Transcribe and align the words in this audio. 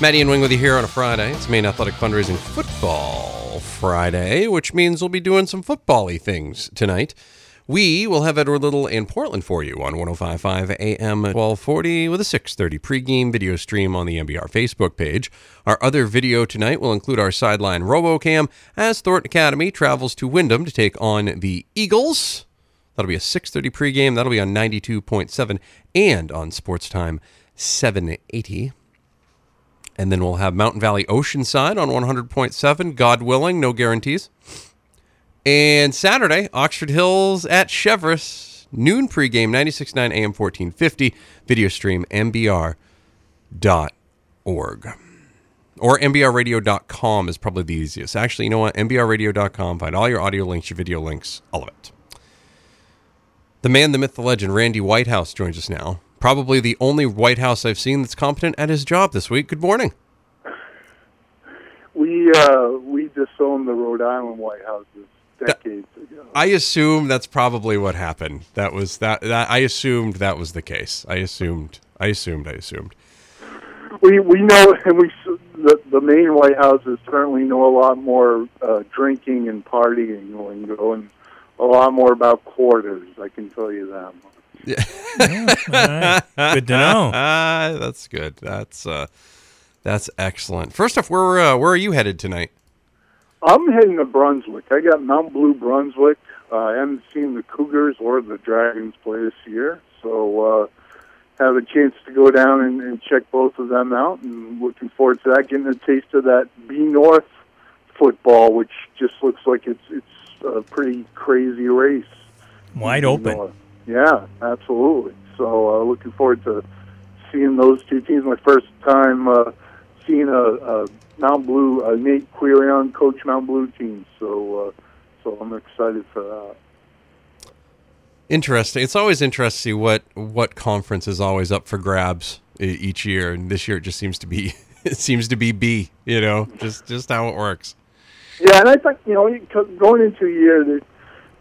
Maddie 0.00 0.20
and 0.20 0.28
Wing 0.28 0.40
with 0.40 0.50
you 0.50 0.58
here 0.58 0.76
on 0.76 0.84
a 0.84 0.88
Friday. 0.88 1.32
It's 1.32 1.48
Maine 1.48 1.64
Athletic 1.64 1.94
Fundraising 1.94 2.36
Football 2.36 3.60
Friday, 3.60 4.48
which 4.48 4.74
means 4.74 5.00
we'll 5.00 5.08
be 5.08 5.20
doing 5.20 5.46
some 5.46 5.62
football-y 5.62 6.18
things 6.18 6.68
tonight. 6.74 7.14
We 7.68 8.06
will 8.06 8.24
have 8.24 8.36
Edward 8.36 8.62
Little 8.62 8.88
in 8.88 9.06
Portland 9.06 9.44
for 9.44 9.62
you 9.62 9.74
on 9.76 9.96
1055 9.96 10.72
AM 10.72 11.22
1240 11.22 12.08
with 12.08 12.20
a 12.20 12.24
630 12.24 12.78
pregame 12.80 13.32
video 13.32 13.54
stream 13.54 13.94
on 13.94 14.06
the 14.06 14.18
MBR 14.18 14.50
Facebook 14.50 14.96
page. 14.96 15.30
Our 15.64 15.78
other 15.80 16.06
video 16.06 16.44
tonight 16.44 16.80
will 16.80 16.92
include 16.92 17.20
our 17.20 17.32
sideline 17.32 17.82
RoboCam 17.82 18.50
as 18.76 19.00
Thornton 19.00 19.28
Academy 19.28 19.70
travels 19.70 20.16
to 20.16 20.26
Windham 20.26 20.64
to 20.64 20.72
take 20.72 21.00
on 21.00 21.38
the 21.38 21.64
Eagles. 21.76 22.46
That'll 22.96 23.08
be 23.08 23.14
a 23.14 23.20
6:30 23.20 23.70
pregame. 23.70 24.16
That'll 24.16 24.30
be 24.30 24.40
on 24.40 24.52
92.7 24.52 25.60
and 25.94 26.32
on 26.32 26.50
Sports 26.50 26.88
Time 26.88 27.20
780. 27.54 28.72
And 29.96 30.10
then 30.10 30.22
we'll 30.24 30.36
have 30.36 30.54
Mountain 30.54 30.80
Valley 30.80 31.04
Oceanside 31.04 31.80
on 31.80 31.88
100.7. 31.88 32.96
God 32.96 33.22
willing, 33.22 33.60
no 33.60 33.72
guarantees. 33.72 34.28
And 35.46 35.94
Saturday, 35.94 36.48
Oxford 36.52 36.90
Hills 36.90 37.44
at 37.46 37.68
Cheverus, 37.68 38.66
noon 38.72 39.08
pregame, 39.08 39.50
96.9 39.50 39.96
AM 40.12 40.32
1450. 40.32 41.14
Video 41.46 41.68
stream, 41.68 42.04
mbr.org. 42.10 42.76
Or 45.78 45.98
mbrradio.com 45.98 47.28
is 47.28 47.36
probably 47.36 47.62
the 47.64 47.74
easiest. 47.74 48.16
Actually, 48.16 48.46
you 48.46 48.50
know 48.50 48.58
what? 48.58 48.74
mbrradio.com. 48.74 49.78
Find 49.78 49.94
all 49.94 50.08
your 50.08 50.20
audio 50.20 50.44
links, 50.44 50.70
your 50.70 50.76
video 50.76 51.00
links, 51.00 51.42
all 51.52 51.62
of 51.62 51.68
it. 51.68 51.92
The 53.62 53.68
man, 53.68 53.92
the 53.92 53.98
myth, 53.98 54.14
the 54.14 54.22
legend, 54.22 54.54
Randy 54.54 54.80
Whitehouse 54.80 55.34
joins 55.34 55.58
us 55.58 55.68
now. 55.68 56.00
Probably 56.24 56.58
the 56.58 56.74
only 56.80 57.04
White 57.04 57.36
House 57.36 57.66
I've 57.66 57.78
seen 57.78 58.00
that's 58.00 58.14
competent 58.14 58.54
at 58.56 58.70
his 58.70 58.86
job 58.86 59.12
this 59.12 59.28
week. 59.28 59.46
Good 59.46 59.60
morning. 59.60 59.92
We 61.92 62.32
uh, 62.32 62.78
we 62.82 63.08
disowned 63.08 63.68
the 63.68 63.74
Rhode 63.74 64.00
Island 64.00 64.38
White 64.38 64.64
Houses 64.64 65.04
decades 65.38 65.86
ago. 65.94 66.24
I 66.34 66.46
assume 66.46 67.08
that's 67.08 67.26
probably 67.26 67.76
what 67.76 67.94
happened. 67.94 68.46
That 68.54 68.72
was 68.72 68.96
that, 68.96 69.20
that. 69.20 69.50
I 69.50 69.58
assumed 69.58 70.14
that 70.14 70.38
was 70.38 70.52
the 70.52 70.62
case. 70.62 71.04
I 71.06 71.16
assumed. 71.16 71.80
I 72.00 72.06
assumed. 72.06 72.48
I 72.48 72.52
assumed. 72.52 72.94
We 74.00 74.18
we 74.18 74.40
know, 74.40 74.78
and 74.86 74.96
we 74.96 75.12
the 75.56 75.78
the 75.90 76.00
Maine 76.00 76.32
White 76.34 76.56
Houses 76.56 76.98
certainly 77.04 77.42
know 77.42 77.66
a 77.66 77.72
lot 77.78 77.98
more 77.98 78.48
uh, 78.62 78.82
drinking 78.94 79.50
and 79.50 79.62
partying 79.62 80.30
lingo, 80.30 80.48
and 80.48 80.78
going 80.78 81.10
a 81.58 81.64
lot 81.66 81.92
more 81.92 82.12
about 82.14 82.46
quarters. 82.46 83.10
I 83.20 83.28
can 83.28 83.50
tell 83.50 83.70
you 83.70 83.88
that. 83.88 84.14
much. 84.14 84.33
All 84.68 85.26
right. 85.72 86.22
Good 86.54 86.66
to 86.68 86.76
know. 86.76 87.10
Ah, 87.14 87.76
that's 87.80 88.08
good. 88.08 88.36
That's 88.36 88.86
uh, 88.86 89.06
that's 89.82 90.10
excellent. 90.18 90.72
First 90.72 90.98
off, 90.98 91.10
where 91.10 91.40
uh, 91.40 91.56
where 91.56 91.72
are 91.72 91.76
you 91.76 91.92
headed 91.92 92.18
tonight? 92.18 92.50
I'm 93.42 93.70
heading 93.72 93.96
to 93.98 94.04
Brunswick. 94.04 94.64
I 94.70 94.80
got 94.80 95.02
Mount 95.02 95.32
Blue 95.32 95.54
Brunswick. 95.54 96.18
Uh, 96.50 96.56
I 96.56 96.76
haven't 96.76 97.02
seen 97.12 97.34
the 97.34 97.42
Cougars 97.42 97.96
or 97.98 98.22
the 98.22 98.38
Dragons 98.38 98.94
play 99.02 99.22
this 99.22 99.34
year, 99.46 99.80
so 100.02 100.62
uh, 100.62 100.66
have 101.38 101.56
a 101.56 101.62
chance 101.62 101.94
to 102.06 102.12
go 102.12 102.30
down 102.30 102.62
and, 102.62 102.80
and 102.80 103.02
check 103.02 103.30
both 103.30 103.58
of 103.58 103.68
them 103.68 103.92
out. 103.92 104.22
And 104.22 104.60
looking 104.60 104.88
forward 104.90 105.22
to 105.24 105.34
that, 105.34 105.48
getting 105.48 105.66
a 105.66 105.74
taste 105.74 106.14
of 106.14 106.24
that 106.24 106.48
B 106.66 106.78
North 106.78 107.26
football, 107.98 108.54
which 108.54 108.70
just 108.98 109.14
looks 109.22 109.42
like 109.46 109.66
it's 109.66 109.82
it's 109.90 110.06
a 110.44 110.62
pretty 110.62 111.04
crazy 111.14 111.68
race. 111.68 112.04
Wide 112.74 113.04
open. 113.04 113.36
North. 113.36 113.52
Yeah, 113.86 114.26
absolutely. 114.40 115.14
So 115.36 115.80
uh, 115.80 115.84
looking 115.84 116.12
forward 116.12 116.42
to 116.44 116.64
seeing 117.30 117.56
those 117.56 117.84
two 117.84 118.00
teams. 118.00 118.24
My 118.24 118.36
first 118.36 118.66
time 118.82 119.28
uh, 119.28 119.52
seeing 120.06 120.28
a, 120.28 120.32
a 120.32 120.86
Mount 121.18 121.46
Blue, 121.46 121.84
uh, 121.84 121.96
Nate 121.96 122.32
Quirion 122.32 122.92
coach 122.92 123.24
Mount 123.24 123.46
Blue 123.46 123.66
team. 123.68 124.06
So 124.18 124.68
uh, 124.68 124.82
so 125.22 125.38
I'm 125.40 125.52
excited 125.52 126.04
for 126.12 126.22
that. 126.22 126.56
Interesting. 128.28 128.82
It's 128.82 128.96
always 128.96 129.20
interesting 129.20 129.58
to 129.58 129.62
see 129.62 129.72
what 129.72 130.02
what 130.14 130.54
conference 130.54 131.06
is 131.06 131.20
always 131.20 131.52
up 131.52 131.68
for 131.68 131.78
grabs 131.78 132.40
each 132.58 133.04
year, 133.04 133.32
and 133.32 133.50
this 133.50 133.68
year 133.68 133.78
it 133.78 133.82
just 133.82 133.98
seems 133.98 134.18
to 134.20 134.26
be 134.26 134.54
it 134.84 134.96
seems 134.96 135.28
to 135.28 135.36
be 135.36 135.52
B. 135.52 135.90
You 136.04 136.20
know, 136.20 136.48
just 136.58 136.86
just 136.86 137.08
how 137.08 137.28
it 137.28 137.36
works. 137.36 137.76
Yeah, 138.40 138.60
and 138.60 138.68
I 138.68 138.76
think 138.76 138.98
you 139.06 139.14
know 139.14 139.38
going 139.76 140.02
into 140.02 140.26
a 140.26 140.30
year 140.30 140.64
that 140.64 140.80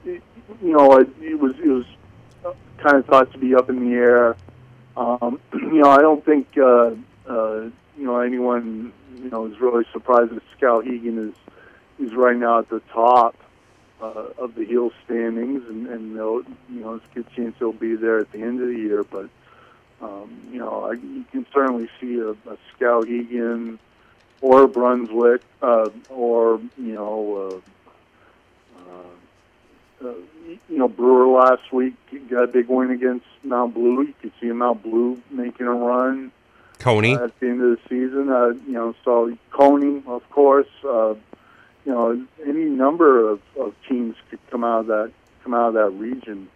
you 0.06 0.22
know 0.62 0.98
it 0.98 1.40
was 1.40 1.56
it 1.60 1.68
was 1.68 1.86
kind 2.84 2.98
of 2.98 3.06
thought 3.06 3.32
to 3.32 3.38
be 3.38 3.56
up 3.56 3.70
in 3.70 3.90
the 3.90 3.96
air. 3.96 4.36
Um, 4.96 5.40
you 5.54 5.82
know, 5.82 5.90
I 5.90 6.02
don't 6.02 6.24
think 6.24 6.58
uh, 6.58 6.92
uh, 7.28 7.62
you 7.98 8.06
know 8.06 8.20
anyone 8.20 8.94
you 9.16 9.30
know 9.30 9.46
is 9.46 9.60
really 9.60 9.86
surprised 9.92 10.32
that 10.32 10.44
Skowhegan 10.58 11.30
is 11.30 11.36
is 12.00 12.14
right 12.14 12.36
now 12.36 12.60
at 12.60 12.70
the 12.70 12.82
top 12.92 13.36
uh, 14.02 14.28
of 14.38 14.56
the 14.56 14.66
Heal 14.66 14.92
standings, 15.06 15.64
and, 15.68 15.88
and 15.88 16.12
you 16.12 16.46
know 16.82 16.96
it's 16.96 17.06
a 17.12 17.16
good 17.16 17.28
chance 17.36 17.56
they'll 17.60 17.72
be 17.72 17.96
there 17.96 18.20
at 18.20 18.32
the 18.32 18.42
end 18.42 18.62
of 18.62 18.68
the 18.68 18.78
year. 18.78 19.04
But 19.04 19.30
um, 20.02 20.38
you 20.52 20.60
know, 20.60 20.86
I, 20.86 20.94
you 20.94 21.26
can 21.32 21.46
certainly 21.54 21.90
see 22.00 22.20
a, 22.20 22.32
a 22.32 22.58
Skowhegan 22.78 23.80
or 24.42 24.68
Brunswick, 24.68 25.42
uh, 25.62 25.90
or 26.10 26.60
you 26.78 26.94
know, 26.94 27.62
uh, 28.78 28.80
uh, 28.80 29.16
uh, 30.04 30.14
you 30.70 30.78
know, 30.78 30.88
Brewer 30.88 31.28
last 31.28 31.72
week 31.72 31.94
got 32.30 32.44
a 32.44 32.48
big 32.48 32.68
win 32.68 32.92
against 32.92 33.26
Mount 33.44 33.74
Blue. 33.74 34.04
You 34.04 34.14
could 34.22 34.32
see 34.42 34.48
Mount 34.48 34.84
Blue 34.84 35.22
making 35.30 35.68
a 35.68 35.74
run 35.74 36.32
Coney. 36.80 37.16
uh, 37.16 37.26
at 37.26 37.40
the 37.40 37.48
end 37.48 37.62
of 37.62 37.78
the 37.78 37.80
season. 37.90 38.30
Uh, 38.30 38.50
you 38.68 38.74
know, 38.74 38.96
so 39.04 39.36
Coney, 39.52 40.04
of 40.08 40.30
course. 40.30 40.68
Uh, 40.84 41.16
you 41.86 41.92
know, 41.92 42.26
any 42.46 42.66
number 42.66 43.30
of, 43.30 43.42
of 43.60 43.74
teams 43.88 44.16
could 44.30 44.40
come 44.50 44.64
out 44.64 44.82
of 44.82 44.88
that 44.88 45.12
come 45.44 45.54
out 45.54 45.70
of 45.70 45.74
that 45.74 45.90
region 45.90 46.48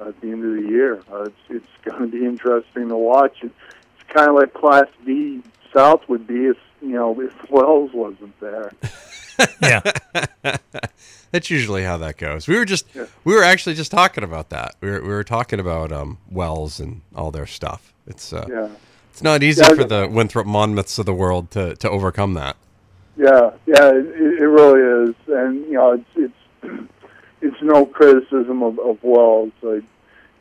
at 0.00 0.20
the 0.20 0.28
end 0.28 0.44
of 0.44 0.62
the 0.62 0.68
year. 0.68 1.02
Uh, 1.10 1.24
it's 1.24 1.36
it's 1.48 1.68
going 1.84 2.10
to 2.10 2.18
be 2.18 2.24
interesting 2.24 2.88
to 2.88 2.96
watch. 2.96 3.36
It, 3.42 3.52
it's 3.94 4.12
kind 4.12 4.28
of 4.28 4.36
like 4.36 4.52
Class 4.54 4.86
B 5.04 5.42
South 5.72 6.08
would 6.08 6.26
be 6.26 6.46
if 6.46 6.58
you 6.80 6.92
know 6.92 7.20
if 7.20 7.50
Wells 7.50 7.92
wasn't 7.92 8.38
there. 8.40 8.72
Yeah. 9.62 9.80
That's 11.32 11.50
usually 11.50 11.82
how 11.82 11.96
that 11.98 12.16
goes. 12.18 12.46
We 12.48 12.56
were 12.56 12.64
just 12.64 12.86
Yeah. 12.94 13.06
we 13.24 13.34
were 13.34 13.42
actually 13.42 13.74
just 13.74 13.90
talking 13.90 14.24
about 14.24 14.50
that. 14.50 14.76
We 14.80 14.90
were 14.90 15.02
we 15.02 15.08
were 15.08 15.24
talking 15.24 15.60
about 15.60 15.92
um, 15.92 16.18
Wells 16.30 16.80
and 16.80 17.02
all 17.14 17.30
their 17.30 17.46
stuff. 17.46 17.92
It's 18.06 18.32
uh, 18.32 18.46
Yeah. 18.48 18.68
it's 19.10 19.22
not 19.22 19.42
easy 19.42 19.62
Yeah, 19.62 19.74
for 19.74 19.84
the 19.84 20.08
Winthrop 20.10 20.46
Monmouths 20.46 20.98
of 20.98 21.06
the 21.06 21.14
world 21.14 21.50
to 21.52 21.74
to 21.76 21.90
overcome 21.90 22.34
that. 22.34 22.56
Yeah, 23.18 23.52
yeah, 23.66 23.88
it, 23.90 24.06
it 24.40 24.46
really 24.46 25.08
is, 25.10 25.14
and 25.28 25.64
you 25.66 25.72
know, 25.72 25.92
it's 25.92 26.34
it's 26.62 26.84
it's 27.40 27.62
no 27.62 27.86
criticism 27.86 28.62
of, 28.62 28.78
of 28.78 29.02
Wells. 29.02 29.52
Like, 29.62 29.84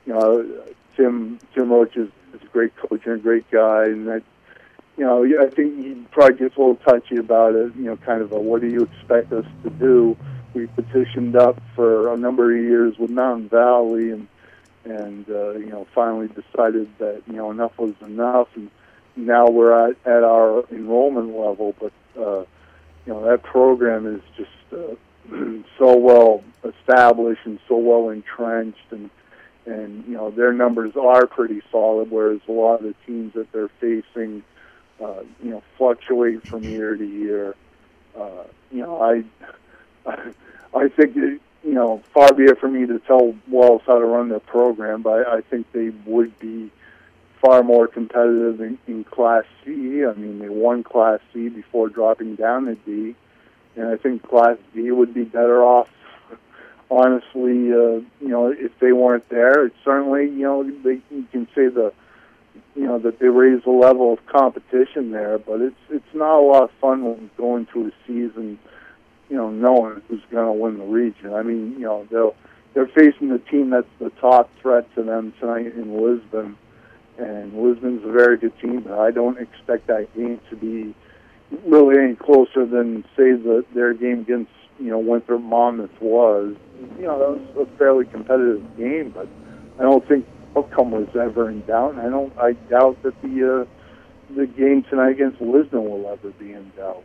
you 0.06 0.14
know, 0.14 0.46
Tim 0.96 1.40
Tim 1.54 1.72
Roach 1.72 1.96
is, 1.96 2.10
is 2.34 2.42
a 2.44 2.48
great 2.48 2.76
coach 2.76 3.06
and 3.06 3.16
a 3.16 3.18
great 3.18 3.50
guy, 3.50 3.86
and 3.86 4.10
I, 4.12 4.22
you 4.98 5.04
know, 5.06 5.26
I 5.42 5.50
think 5.50 5.78
he 5.78 5.94
probably 6.12 6.38
gets 6.38 6.56
a 6.56 6.60
little 6.60 6.76
touchy 6.78 7.18
about 7.18 7.56
it. 7.56 7.76
You 7.76 7.84
know, 7.84 7.98
kind 7.98 8.22
of 8.22 8.32
a 8.32 8.40
what 8.40 8.62
do 8.62 8.68
you 8.68 8.82
expect 8.82 9.34
us 9.34 9.46
to 9.64 9.70
do? 9.70 10.18
We 10.54 10.68
petitioned 10.68 11.36
up 11.36 11.62
for 11.76 12.14
a 12.14 12.18
number 12.18 12.56
of 12.56 12.64
years 12.64 12.98
with 12.98 13.10
Mountain 13.10 13.50
Valley, 13.50 14.12
and 14.12 14.28
and 14.86 15.30
uh, 15.30 15.52
you 15.52 15.68
know, 15.68 15.88
finally 15.94 16.28
decided 16.30 16.90
that 17.00 17.24
you 17.28 17.34
know 17.34 17.52
enough 17.52 17.78
was 17.78 17.96
enough, 18.02 18.48
and 18.56 18.70
now 19.16 19.50
we're 19.50 19.90
at 19.90 19.98
at 20.06 20.24
our 20.24 20.64
enrollment 20.72 21.38
level, 21.38 21.76
but. 21.80 21.92
Uh, 22.20 22.46
you 23.06 23.14
know 23.14 23.24
that 23.24 23.44
program 23.44 24.08
is 24.08 24.22
just 24.36 24.50
uh, 24.74 24.96
so 25.78 25.98
well 25.98 26.44
established 26.64 27.42
and 27.46 27.60
so 27.68 27.78
well 27.78 28.10
entrenched 28.10 28.92
and 28.92 29.10
and 29.66 30.06
you 30.06 30.14
know 30.14 30.32
their 30.32 30.54
numbers 30.54 30.94
are 30.96 31.26
pretty 31.26 31.62
solid 31.72 32.10
whereas 32.12 32.40
a 32.48 32.52
lot 32.52 32.76
of 32.76 32.84
the 32.84 32.96
teams 33.06 33.34
that 33.34 33.52
they're 33.52 33.70
facing 33.80 34.44
uh, 35.04 35.22
you 35.44 35.52
know 35.52 35.64
fluctuate 35.78 36.42
from 36.44 36.68
year 36.68 36.96
to 36.96 37.06
year 37.06 37.56
uh, 38.18 38.44
you 38.72 38.82
know 38.82 39.02
I 39.02 39.24
I 40.76 40.90
think 40.90 41.16
it, 41.18 41.42
you 41.64 41.74
know 41.74 42.02
far 42.14 42.34
be 42.34 42.44
it 42.44 42.60
for 42.60 42.70
me 42.70 42.86
to 42.86 43.00
tell 43.00 43.36
Wells 43.48 43.82
how 43.86 44.00
to 44.00 44.06
run 44.06 44.30
their 44.30 44.40
program 44.40 45.02
but 45.02 45.28
I, 45.28 45.38
I 45.38 45.42
think 45.42 45.72
they 45.72 45.90
would 46.06 46.38
be 46.40 46.72
far 47.46 47.64
more 47.64 47.88
competitive 47.88 48.62
in, 48.62 48.78
in 48.88 49.04
Class 49.04 49.44
C. 49.64 50.06
I 50.06 50.14
mean, 50.14 50.40
they 50.40 50.50
won 50.50 50.84
Class 50.84 51.20
C 51.34 51.50
before 51.50 51.90
dropping 51.90 52.36
down 52.36 52.66
to 52.66 52.76
D, 52.76 53.16
and 53.76 53.88
I 53.88 53.98
think 53.98 54.24
Class 54.24 54.58
D 54.74 54.90
would 54.92 55.14
be 55.14 55.24
better 55.24 55.64
off. 55.64 55.90
Honestly, 56.92 57.72
uh, 57.72 58.02
you 58.20 58.28
know, 58.28 58.48
if 58.48 58.78
they 58.80 58.92
weren't 58.92 59.28
there, 59.30 59.66
it's 59.66 59.76
certainly 59.84 60.26
you 60.26 60.44
know 60.44 60.64
they 60.64 61.02
you 61.12 61.26
can 61.32 61.48
say 61.56 61.68
the 61.68 61.94
you 62.76 62.86
know 62.86 63.00
that 63.00 63.20
they 63.20 63.28
raise 63.28 63.64
the 63.64 63.72
level 63.72 64.14
of 64.14 64.26
competition 64.28 65.12
there, 65.12 65.38
but 65.38 65.62
it's 65.62 65.76
it's 65.90 66.14
not 66.14 66.40
a 66.40 66.42
lot 66.42 66.64
of 66.64 66.72
fun 66.82 67.30
going 67.38 67.66
through 67.68 67.88
a 67.88 67.92
season, 68.08 68.60
you 69.30 69.36
know, 69.36 69.50
knowing 69.50 70.02
who's 70.08 70.22
going 70.32 70.46
to 70.46 70.52
win 70.52 70.78
the 70.78 70.86
region. 70.86 71.34
I 71.34 71.44
mean, 71.44 71.74
you 71.74 71.86
know, 71.86 72.08
they'll 72.12 72.36
they're 72.74 72.88
facing 72.88 73.30
the 73.30 73.40
team 73.40 73.70
that's 73.70 73.88
the 74.00 74.10
top 74.22 74.50
threat 74.62 74.94
to 74.96 75.04
them 75.04 75.34
tonight 75.40 75.74
in 75.76 76.02
Lisbon 76.02 76.58
and 77.18 77.54
Lisbon's 77.54 78.04
a 78.04 78.12
very 78.12 78.38
good 78.38 78.58
team, 78.60 78.82
but 78.82 79.00
I 79.00 79.12
don't 79.12 79.40
expect 79.40 79.88
that 79.88 80.14
game 80.16 80.40
to 80.50 80.56
be 80.56 80.94
really 81.66 81.98
any 82.02 82.16
closer 82.16 82.66
than 82.66 83.04
say 83.16 83.32
the 83.32 83.66
their 83.74 83.94
game 83.94 84.22
against 84.22 84.52
you 84.80 84.90
know 84.90 85.00
Winthrop 85.00 85.42
Monmouth 85.42 86.02
was. 86.02 86.56
You 86.98 87.06
know 87.06 87.20
that 87.20 87.56
was 87.56 87.68
a 87.68 87.78
fairly 87.78 88.06
competitive 88.06 88.64
game, 88.78 89.12
but 89.12 89.28
I 89.80 89.84
don't 89.84 90.06
think 90.08 90.28
outcome 90.56 90.92
was 90.92 91.08
ever 91.16 91.50
in 91.50 91.62
doubt. 91.66 91.98
I 91.98 92.10
don't. 92.10 92.38
I 92.38 92.54
doubt 92.70 93.02
that 93.04 93.20
the 93.22 93.62
uh, 93.62 94.36
the 94.36 94.48
game 94.48 94.84
tonight 94.90 95.12
against 95.12 95.42
Lisbon 95.42 95.84
will 95.86 96.08
ever 96.10 96.32
be 96.32 96.54
in 96.54 96.72
doubt. 96.76 97.04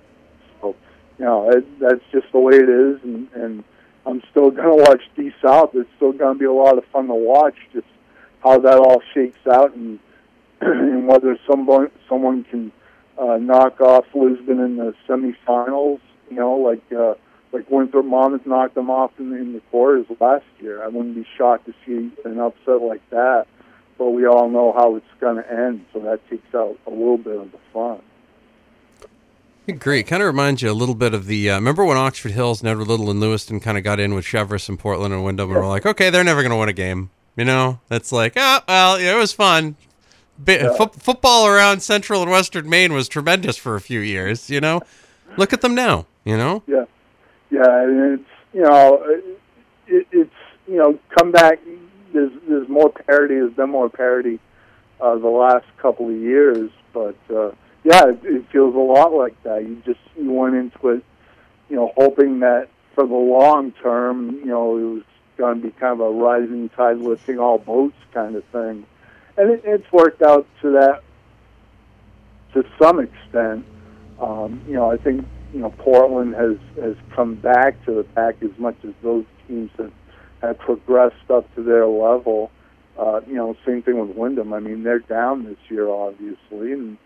So 0.60 0.74
you 1.18 1.24
know 1.24 1.50
it, 1.50 1.64
that's 1.80 2.02
just 2.12 2.26
the 2.32 2.40
way 2.40 2.54
it 2.54 2.68
is, 2.68 3.02
and 3.02 3.28
and 3.34 3.64
I'm 4.06 4.22
still 4.30 4.50
going 4.50 4.78
to 4.78 4.90
watch 4.90 5.02
D 5.16 5.30
South. 5.44 5.70
It's 5.74 5.88
still 5.96 6.12
going 6.12 6.34
to 6.34 6.38
be 6.38 6.46
a 6.46 6.52
lot 6.52 6.78
of 6.78 6.84
fun 6.86 7.08
to 7.08 7.14
watch. 7.14 7.56
Just 7.72 7.86
how 8.42 8.58
that 8.58 8.78
all 8.78 9.02
shakes 9.14 9.46
out, 9.52 9.74
and 9.74 9.98
and 10.60 11.06
whether 11.06 11.38
someone 11.48 11.90
someone 12.08 12.44
can 12.44 12.72
uh, 13.18 13.36
knock 13.36 13.80
off 13.80 14.04
Lisbon 14.14 14.60
in 14.60 14.76
the 14.76 14.94
semifinals. 15.08 16.00
You 16.30 16.36
know, 16.36 16.54
like 16.54 16.82
uh, 16.92 17.14
like 17.52 17.70
Winthrop 17.70 18.06
Monmouth 18.06 18.46
knocked 18.46 18.74
them 18.74 18.90
off 18.90 19.12
in, 19.18 19.32
in 19.34 19.52
the 19.52 19.60
quarters 19.70 20.06
last 20.20 20.44
year. 20.60 20.82
I 20.82 20.88
wouldn't 20.88 21.14
be 21.14 21.26
shocked 21.36 21.66
to 21.66 21.74
see 21.84 22.10
an 22.24 22.38
upset 22.38 22.82
like 22.82 23.08
that. 23.10 23.46
But 23.98 24.10
we 24.10 24.26
all 24.26 24.48
know 24.48 24.72
how 24.72 24.96
it's 24.96 25.06
going 25.20 25.36
to 25.36 25.52
end, 25.52 25.84
so 25.92 26.00
that 26.00 26.26
takes 26.30 26.54
out 26.54 26.78
a 26.86 26.90
little 26.90 27.18
bit 27.18 27.36
of 27.36 27.52
the 27.52 27.58
fun. 27.72 28.00
I 29.68 29.72
agree. 29.72 30.02
Kind 30.02 30.22
of 30.22 30.26
reminds 30.26 30.62
you 30.62 30.70
a 30.70 30.72
little 30.72 30.94
bit 30.94 31.12
of 31.12 31.26
the. 31.26 31.50
Uh, 31.50 31.56
remember 31.56 31.84
when 31.84 31.98
Oxford 31.98 32.32
Hills, 32.32 32.64
Edward 32.64 32.86
Little, 32.88 33.10
and 33.10 33.20
Lewiston 33.20 33.60
kind 33.60 33.76
of 33.76 33.84
got 33.84 34.00
in 34.00 34.14
with 34.14 34.24
Cheverus 34.24 34.70
and 34.70 34.78
Portland 34.78 35.12
and 35.12 35.22
Windham, 35.22 35.50
and 35.50 35.60
we're 35.60 35.68
like, 35.68 35.84
okay, 35.84 36.08
they're 36.08 36.24
never 36.24 36.40
going 36.40 36.50
to 36.50 36.56
win 36.56 36.70
a 36.70 36.72
game. 36.72 37.10
You 37.36 37.44
know, 37.44 37.80
that's 37.88 38.10
like, 38.10 38.34
ah, 38.36 38.64
well, 38.66 39.00
yeah, 39.00 39.14
it 39.14 39.18
was 39.18 39.32
fun. 39.32 39.76
Yeah. 40.46 40.74
Fo- 40.76 40.86
football 40.86 41.46
around 41.46 41.80
Central 41.80 42.22
and 42.22 42.30
Western 42.30 42.68
Maine 42.68 42.92
was 42.94 43.08
tremendous 43.08 43.56
for 43.56 43.76
a 43.76 43.80
few 43.80 44.00
years. 44.00 44.48
You 44.48 44.60
know, 44.60 44.80
look 45.36 45.52
at 45.52 45.60
them 45.60 45.74
now. 45.74 46.06
You 46.24 46.38
know. 46.38 46.62
Yeah, 46.66 46.84
yeah, 47.50 47.82
and 47.82 48.20
it's 48.20 48.30
you 48.52 48.62
know, 48.62 49.02
it, 49.86 50.06
it's 50.12 50.34
you 50.66 50.76
know, 50.76 50.98
come 51.18 51.32
back. 51.32 51.60
There's 52.12 52.32
there's 52.48 52.68
more 52.68 52.90
parity. 52.90 53.34
There's 53.36 53.54
been 53.54 53.70
more 53.70 53.88
parity 53.88 54.38
uh, 55.00 55.16
the 55.16 55.28
last 55.28 55.66
couple 55.78 56.08
of 56.08 56.16
years, 56.16 56.70
but 56.92 57.16
uh, 57.30 57.50
yeah, 57.84 58.08
it, 58.08 58.20
it 58.24 58.44
feels 58.50 58.74
a 58.74 58.78
lot 58.78 59.12
like 59.12 59.40
that. 59.42 59.62
You 59.62 59.82
just 59.84 60.00
you 60.16 60.32
went 60.32 60.54
into 60.54 60.88
it, 60.90 61.04
you 61.68 61.76
know, 61.76 61.92
hoping 61.96 62.40
that 62.40 62.68
for 62.94 63.06
the 63.06 63.14
long 63.14 63.72
term, 63.72 64.30
you 64.36 64.46
know, 64.46 64.76
it 64.76 64.94
was 64.94 65.02
going 65.36 65.60
to 65.60 65.68
be 65.68 65.72
kind 65.72 65.92
of 65.92 66.00
a 66.00 66.10
rising 66.10 66.68
tide 66.70 66.98
lifting 66.98 67.38
all 67.38 67.58
boats 67.58 67.96
kind 68.12 68.36
of 68.36 68.44
thing, 68.46 68.86
and 69.36 69.50
it, 69.50 69.62
it's 69.64 69.90
worked 69.92 70.22
out 70.22 70.46
to 70.62 70.72
that 70.72 71.02
to 72.54 72.64
some 72.80 73.00
extent. 73.00 73.64
Um, 74.20 74.60
you 74.68 74.74
know, 74.74 74.90
I 74.90 74.98
think 74.98 75.24
you 75.52 75.60
know 75.60 75.70
Portland 75.70 76.34
has 76.34 76.56
has 76.82 76.96
come 77.14 77.34
back 77.34 77.84
to 77.84 77.94
the 77.94 78.04
pack 78.04 78.36
as 78.42 78.56
much 78.58 78.76
as 78.84 78.92
those 79.02 79.24
teams 79.48 79.70
have, 79.78 79.92
have 80.42 80.58
progressed 80.58 81.30
up 81.30 81.52
to 81.54 81.62
their 81.62 81.86
level. 81.86 82.50
Uh, 82.98 83.20
you 83.26 83.34
know, 83.34 83.56
same 83.66 83.82
thing 83.82 83.98
with 83.98 84.16
Windham. 84.16 84.52
I 84.52 84.60
mean, 84.60 84.82
they're 84.82 84.98
down 84.98 85.44
this 85.44 85.56
year, 85.68 85.88
obviously, 85.88 86.72
and 86.72 86.98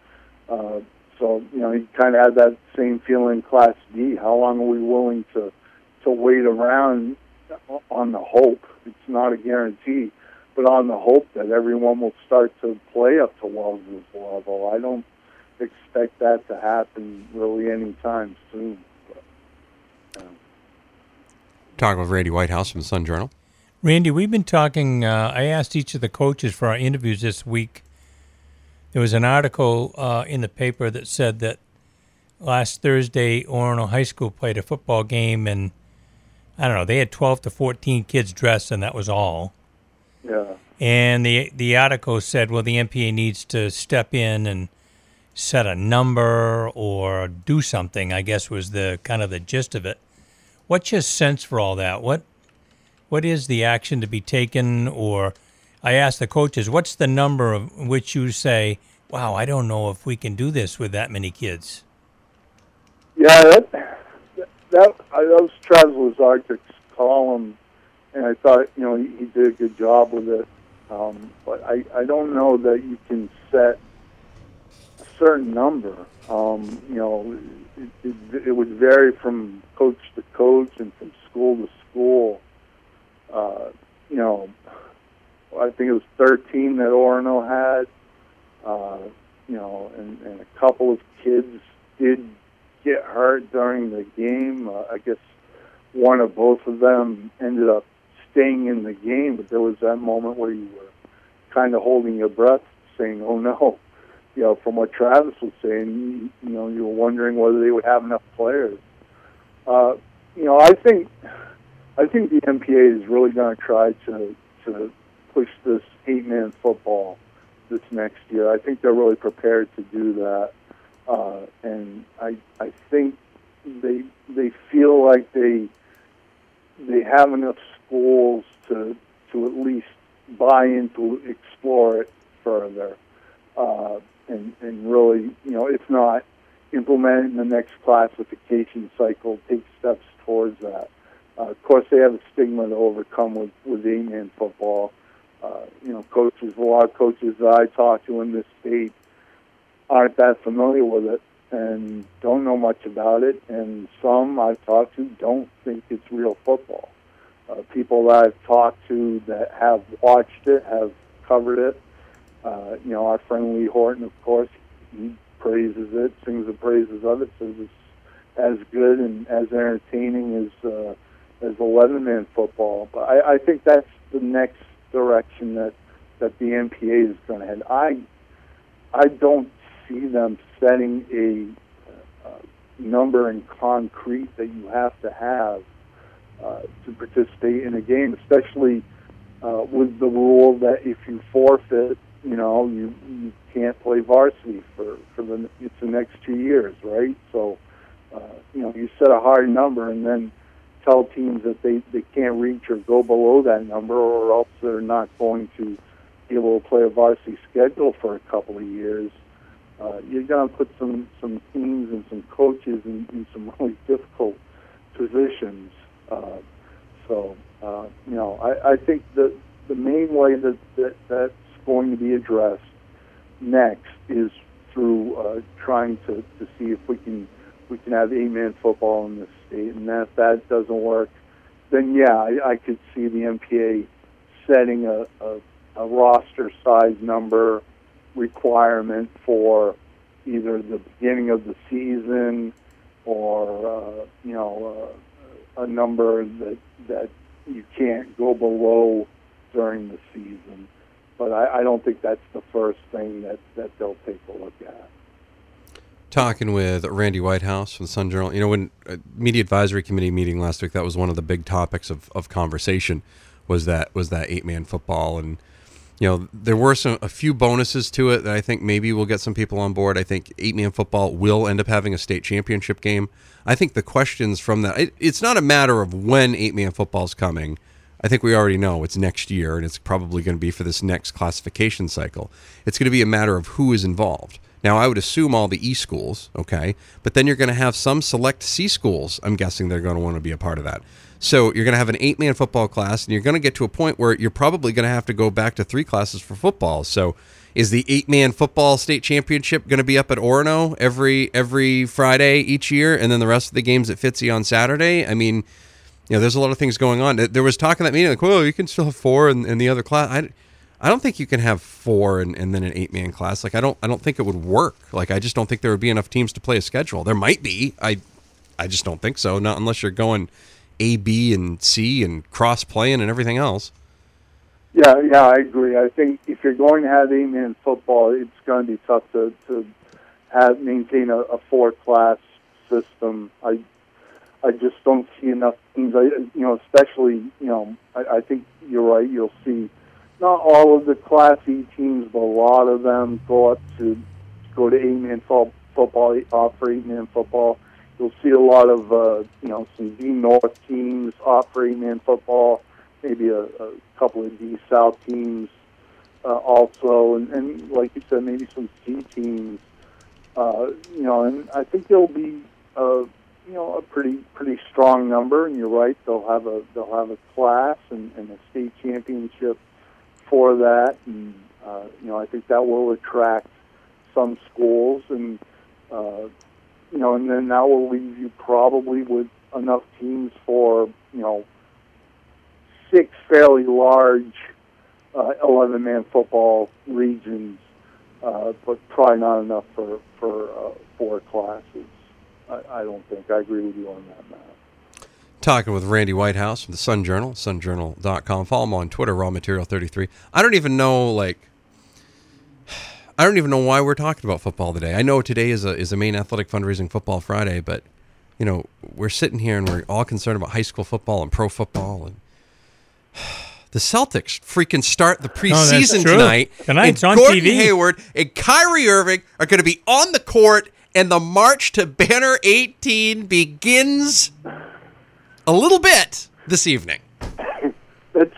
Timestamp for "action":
53.64-54.00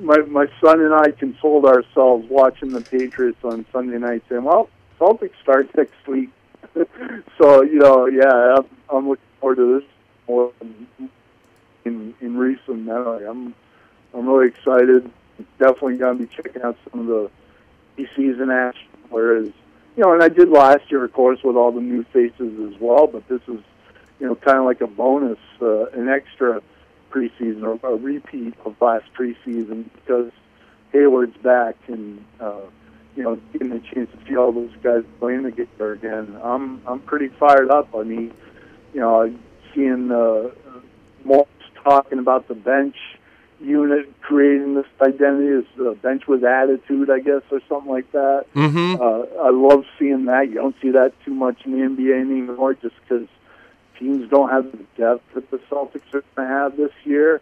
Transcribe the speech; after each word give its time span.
my 0.00 0.18
my 0.18 0.46
son 0.60 0.80
and 0.80 0.92
I 0.92 1.12
consoled 1.12 1.66
ourselves 1.66 2.26
watching 2.28 2.70
the 2.70 2.80
Patriots 2.80 3.44
on 3.44 3.64
Sunday 3.72 3.98
night, 3.98 4.22
saying, 4.28 4.44
"Well, 4.44 4.68
Celtics 4.98 5.34
start 5.42 5.74
next 5.76 6.06
week." 6.06 6.30
so 7.38 7.62
you 7.62 7.78
know, 7.78 8.06
yeah, 8.06 8.56
I'm, 8.58 8.66
I'm 8.88 9.08
looking 9.08 9.24
forward 9.40 9.56
to 9.56 9.80
this 9.80 9.88
more 10.28 10.52
in 11.84 12.14
in 12.20 12.36
recent 12.36 12.84
memory. 12.84 13.26
I'm 13.26 13.54
I'm 14.12 14.28
really 14.28 14.48
excited. 14.48 15.10
Definitely 15.58 15.98
going 15.98 16.18
to 16.18 16.26
be 16.26 16.34
checking 16.34 16.62
out 16.62 16.76
some 16.90 17.00
of 17.00 17.06
the 17.06 17.30
preseason 17.96 18.52
action. 18.52 18.88
Whereas, 19.10 19.48
you 19.96 20.02
know, 20.02 20.12
and 20.12 20.22
I 20.22 20.28
did 20.28 20.48
last 20.48 20.90
year, 20.90 21.04
of 21.04 21.12
course, 21.12 21.40
with 21.44 21.56
all 21.56 21.72
the 21.72 21.80
new 21.80 22.04
faces 22.04 22.72
as 22.72 22.80
well. 22.80 23.06
But 23.06 23.28
this 23.28 23.40
is, 23.42 23.60
you 24.18 24.26
know, 24.26 24.34
kind 24.34 24.58
of 24.58 24.64
like 24.64 24.80
a 24.80 24.86
bonus, 24.86 25.38
uh, 25.60 25.86
an 25.86 26.08
extra 26.08 26.60
preseason 27.10 27.62
or 27.62 27.78
a 27.88 27.96
repeat 27.96 28.54
of 28.64 28.74
last 28.80 29.06
preseason 29.16 29.88
because 29.94 30.32
Hayward's 30.92 31.36
back 31.38 31.76
and 31.86 32.24
uh, 32.40 32.60
you 33.14 33.22
know 33.22 33.36
getting 33.52 33.72
a 33.72 33.80
chance 33.80 34.10
to 34.10 34.18
see 34.26 34.36
all 34.36 34.52
those 34.52 34.72
guys 34.82 35.04
playing 35.20 35.44
together 35.44 35.92
again. 35.92 36.36
I'm 36.42 36.82
I'm 36.86 37.00
pretty 37.00 37.28
fired 37.28 37.70
up. 37.70 37.94
I 37.94 38.02
mean, 38.02 38.32
you 38.92 39.00
know, 39.00 39.32
seeing 39.74 40.10
uh, 40.10 40.50
Morris 41.24 41.48
talking 41.84 42.18
about 42.18 42.48
the 42.48 42.54
bench 42.54 42.96
unit 43.60 44.12
creating 44.20 44.74
this 44.74 44.86
identity 45.00 45.48
as 45.48 45.64
the 45.76 45.92
bench 46.02 46.26
with 46.26 46.44
attitude, 46.44 47.10
I 47.10 47.20
guess, 47.20 47.42
or 47.50 47.60
something 47.68 47.90
like 47.90 48.10
that. 48.12 48.46
Mm-hmm. 48.54 49.00
Uh, 49.00 49.42
I 49.42 49.50
love 49.50 49.84
seeing 49.98 50.26
that. 50.26 50.48
You 50.48 50.54
don't 50.54 50.76
see 50.80 50.90
that 50.90 51.12
too 51.24 51.34
much 51.34 51.64
in 51.64 51.72
the 51.72 51.78
NBA 51.78 52.20
anymore, 52.20 52.74
just 52.74 52.94
because 53.02 53.28
teams 53.98 54.28
don't 54.28 54.50
have 54.50 54.70
the 54.72 54.84
depth 54.96 55.22
that 55.34 55.50
the 55.50 55.58
Celtics 55.70 56.12
are 56.12 56.24
going 56.34 56.48
to 56.48 56.54
have 56.54 56.76
this 56.76 56.92
year. 57.04 57.40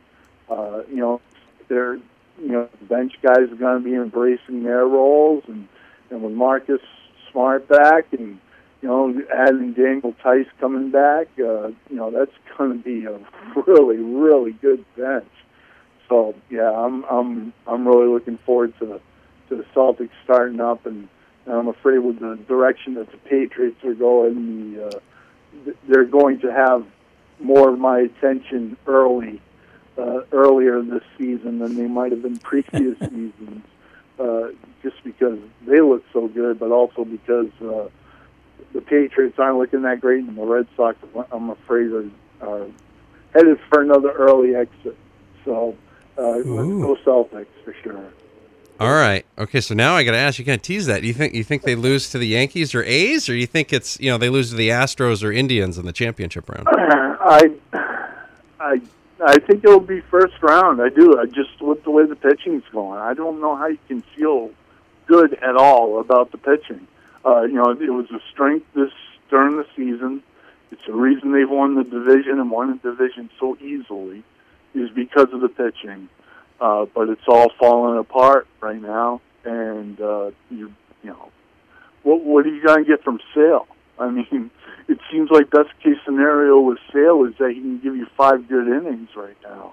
Uh, 0.49 0.83
you 0.89 0.97
know, 0.97 1.21
they're 1.69 1.95
you 1.95 2.49
know 2.49 2.69
bench 2.83 3.15
guys 3.23 3.51
are 3.51 3.57
going 3.57 3.83
to 3.83 3.89
be 3.89 3.95
embracing 3.95 4.63
their 4.63 4.87
roles, 4.87 5.45
and 5.47 5.69
and 6.11 6.23
with 6.23 6.33
Marcus 6.33 6.81
Smart 7.31 7.69
back, 7.69 8.13
and 8.13 8.39
you 8.81 8.89
know 8.89 9.23
adding 9.35 9.73
Daniel 9.73 10.15
Theis 10.23 10.47
coming 10.61 10.91
back, 10.91 11.29
uh, 11.39 11.69
you 11.69 11.97
know 11.97 12.11
that's 12.11 12.33
going 12.57 12.73
to 12.73 12.85
be 12.85 13.07
a 13.07 13.19
really 13.67 13.97
really 13.97 14.53
good 14.53 14.85
bench. 14.97 15.29
So 16.13 16.35
yeah, 16.51 16.71
I'm 16.71 17.05
I'm 17.05 17.55
I'm 17.67 17.89
really 17.89 18.07
looking 18.07 18.37
forward 18.45 18.75
to 18.81 18.85
the 18.85 19.01
to 19.49 19.57
the 19.57 19.65
Celtics 19.75 20.11
starting 20.25 20.61
up, 20.61 20.85
and, 20.85 21.09
and 21.47 21.55
I'm 21.55 21.69
afraid 21.69 22.01
with 22.01 22.21
the 22.21 22.39
direction 22.47 22.95
that 22.95 23.11
the 23.11 23.17
Patriots 23.17 23.83
are 23.83 23.95
going, 23.95 24.75
the, 24.75 24.89
uh, 24.89 25.71
they're 25.89 26.05
going 26.05 26.41
to 26.41 26.53
have 26.53 26.85
more 27.41 27.71
of 27.71 27.79
my 27.79 28.01
attention 28.01 28.77
early 28.87 29.41
uh, 29.97 30.21
earlier 30.33 30.83
this 30.83 31.03
season 31.17 31.61
than 31.61 31.77
they 31.77 31.89
might 31.89 32.13
have 32.13 32.27
in 32.27 32.37
previous 32.41 32.99
seasons, 33.01 33.65
uh, 34.19 34.49
just 34.83 35.03
because 35.05 35.39
they 35.67 35.81
look 35.81 36.05
so 36.13 36.29
good, 36.29 36.59
but 36.59 36.73
also 36.73 37.07
because 37.07 37.49
uh, 37.63 37.89
the 38.75 38.83
Patriots 38.83 39.39
aren't 39.39 39.57
looking 39.57 39.81
that 39.81 40.03
great, 40.03 40.25
and 40.25 40.37
the 40.37 40.45
Red 40.45 40.67
Sox, 40.77 40.99
I'm 41.33 41.49
afraid, 41.49 41.91
are, 41.91 42.11
are 42.43 42.67
headed 43.33 43.59
for 43.71 43.81
another 43.81 44.13
early 44.13 44.55
exit. 44.55 44.99
So, 45.47 45.75
uh, 46.19 46.43
go 46.43 46.97
Celtics 47.05 47.47
for 47.65 47.75
sure. 47.83 48.13
All 48.81 48.93
right. 48.93 49.25
Okay. 49.39 49.61
So 49.61 49.75
now 49.75 49.95
I 49.95 50.03
got 50.03 50.13
to 50.13 50.19
ask 50.19 50.39
you, 50.39 50.45
kind 50.45 50.57
of 50.57 50.63
tease 50.63 50.87
that. 50.87 51.03
Do 51.03 51.07
you 51.07 51.15
think 51.15 51.35
you 51.35 51.45
think 51.45 51.63
they 51.63 51.77
lose 51.77 52.11
to 52.11 52.19
the 52.19 52.27
Yankees 52.27 52.75
or 52.75 52.83
A's, 52.83 53.29
or 53.29 53.35
you 53.35 53.47
think 53.47 53.73
it's 53.73 54.01
you 54.01 54.11
know 54.11 54.19
they 54.19 54.29
lose 54.29 54.51
to 54.51 54.57
the 54.57 54.71
Astros 54.71 55.23
or 55.23 55.31
Indians 55.31 55.79
in 55.79 55.87
the 55.87 55.93
championship 55.93 56.49
round? 56.49 56.67
I, 56.69 57.53
I, 58.59 58.81
I 59.25 59.39
think 59.39 59.63
it'll 59.63 59.79
be 59.79 60.01
first 60.01 60.35
round. 60.43 60.83
I 60.83 60.89
do. 60.89 61.19
I 61.19 61.27
just 61.27 61.61
with 61.61 61.85
the 61.85 61.91
way 61.91 62.07
the 62.07 62.17
pitching's 62.17 62.65
going, 62.73 62.99
I 62.99 63.15
don't 63.15 63.41
know 63.41 63.55
how 63.55 63.67
you 63.67 63.79
can 63.87 64.03
feel 64.17 64.51
good 65.07 65.35
at 65.35 65.57
all 65.57 66.01
about 66.01 66.33
the 66.33 66.39
pitching. 66.39 66.87
Uh, 67.25 67.43
you 67.43 67.55
know, 67.55 67.71
it 67.71 67.91
was 67.91 68.11
a 68.11 68.21
strength 68.33 68.67
this 68.75 68.91
during 69.31 69.59
the 69.59 69.67
season. 69.77 70.23
It's 70.73 70.85
the 70.87 70.95
reason 70.95 71.33
they've 71.33 71.49
won 71.49 71.77
the 71.77 71.85
division 71.85 72.41
and 72.41 72.51
won 72.51 72.81
the 72.83 72.91
division 72.91 73.31
so 73.39 73.57
easily 73.61 74.25
is 74.75 74.91
because 74.91 75.29
of 75.33 75.41
the 75.41 75.49
pitching. 75.49 76.09
Uh, 76.61 76.87
but 76.95 77.09
it's 77.09 77.27
all 77.27 77.51
falling 77.59 77.99
apart 77.99 78.47
right 78.61 78.81
now, 78.81 79.21
and 79.45 80.01
uh, 80.01 80.31
you 80.49 80.73
you 81.03 81.11
know, 81.11 81.31
what 82.05 82.23
what 82.23 82.47
are 82.47 82.51
you 82.51 82.65
going 82.65 82.85
to 82.85 82.89
get 82.89 83.03
from 83.03 83.19
Sale? 83.35 83.67
I 83.99 84.11
mean, 84.11 84.51
it 84.89 84.99
seems 85.11 85.31
like 85.31 85.51
best 85.51 85.71
case 85.83 85.99
scenario 86.05 86.61
with 86.61 86.79
Sale 86.93 87.25
is 87.25 87.35
that 87.39 87.51
he 87.51 87.61
can 87.61 87.79
give 87.79 87.97
you 87.97 88.07
five 88.17 88.49
good 88.49 88.69
innings 88.69 89.11
right 89.17 89.37
now. 89.43 89.73